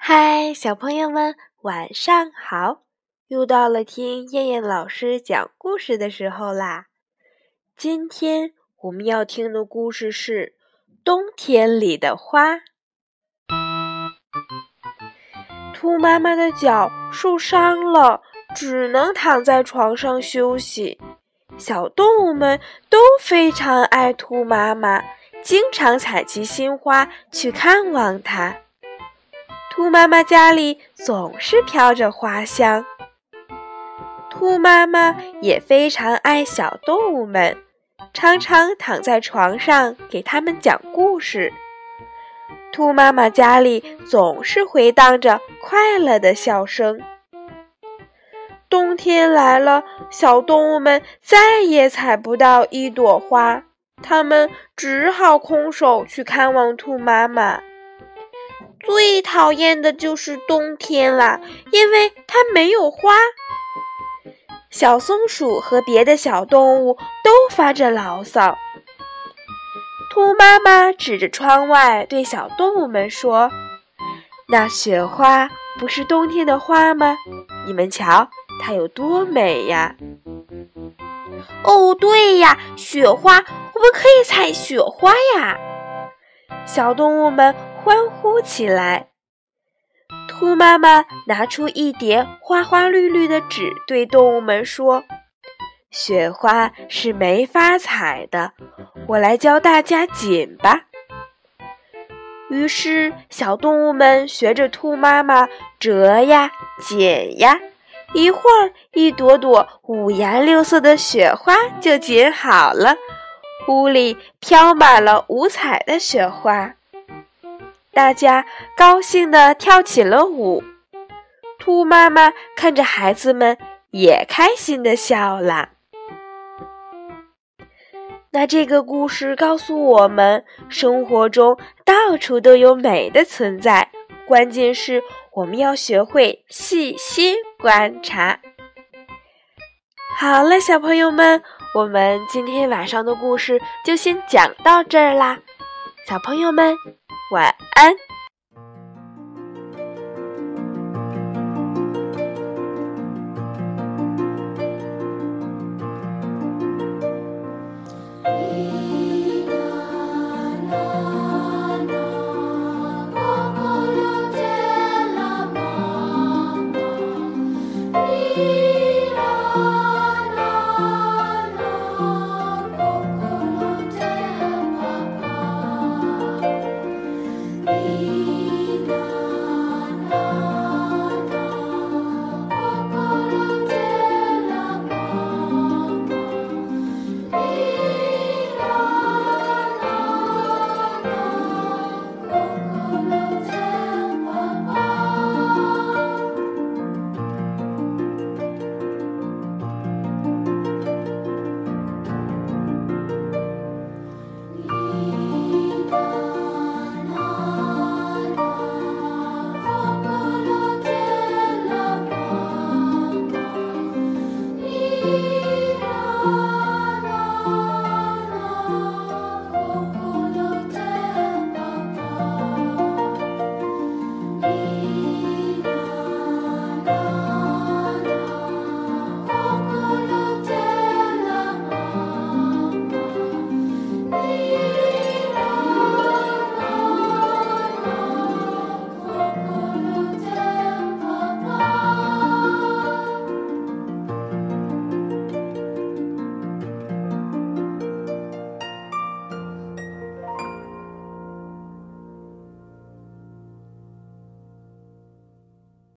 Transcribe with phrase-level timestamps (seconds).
[0.00, 2.82] 嗨，小朋友们，晚上好！
[3.26, 6.86] 又到了听燕燕老师讲故事的时候啦。
[7.76, 10.54] 今天我们要听的故事是
[11.04, 12.54] 《冬天里的花》。
[15.74, 18.22] 兔妈妈的脚受伤了，
[18.56, 20.98] 只能躺在床上休息。
[21.58, 22.58] 小动物们
[22.88, 25.04] 都非常爱兔妈妈，
[25.42, 28.56] 经常采集新花去看望它。
[29.78, 32.84] 兔妈妈家里总是飘着花香。
[34.28, 37.56] 兔妈妈也非常爱小动物们，
[38.12, 41.52] 常常躺在床上给它们讲故事。
[42.72, 47.00] 兔妈妈家里总是回荡着快乐的笑声。
[48.68, 53.62] 冬天来了，小动物们再也采不到一朵花，
[54.02, 57.60] 它们只好空手去看望兔妈妈。
[58.84, 61.40] 最讨厌的就是冬天啦，
[61.72, 63.14] 因为它没有花。
[64.70, 68.56] 小松鼠和别的小动物都发着牢骚。
[70.10, 73.50] 兔妈妈指着窗外对小动物们说
[74.48, 77.16] ：“那雪花不是冬天的花吗？
[77.66, 78.28] 你们瞧，
[78.60, 79.96] 它有多美呀！”
[81.64, 83.36] 哦，对呀，雪花，
[83.74, 85.58] 我们可以采雪花呀！
[86.66, 87.54] 小动物们。
[87.88, 89.08] 欢呼起来！
[90.28, 95.04] 兔妈妈拿出一叠花花绿绿的纸，对动物们说
[95.90, 98.52] ：“雪花是没法采的，
[99.06, 100.82] 我来教大家剪吧。”
[102.52, 105.48] 于是，小动物们学着兔妈妈
[105.80, 106.50] 折呀、
[106.86, 107.58] 剪呀，
[108.12, 112.96] 一会儿，一朵朵五颜六色的雪花就剪好了，
[113.66, 116.74] 屋里飘满了五彩的雪花。
[117.98, 118.46] 大家
[118.76, 120.62] 高兴地跳起了舞，
[121.58, 123.58] 兔妈妈看着孩子们
[123.90, 125.70] 也开心地笑了。
[128.30, 133.90] 那这个故事告诉我们，生活中到处都有美的存在，
[134.28, 135.02] 关键是
[135.32, 138.38] 我们要学会细心观察。
[140.16, 141.42] 好了，小朋友们，
[141.74, 145.40] 我们今天晚上的故事就先讲到这儿啦，
[146.06, 146.76] 小朋友们。
[147.30, 147.94] 晚安。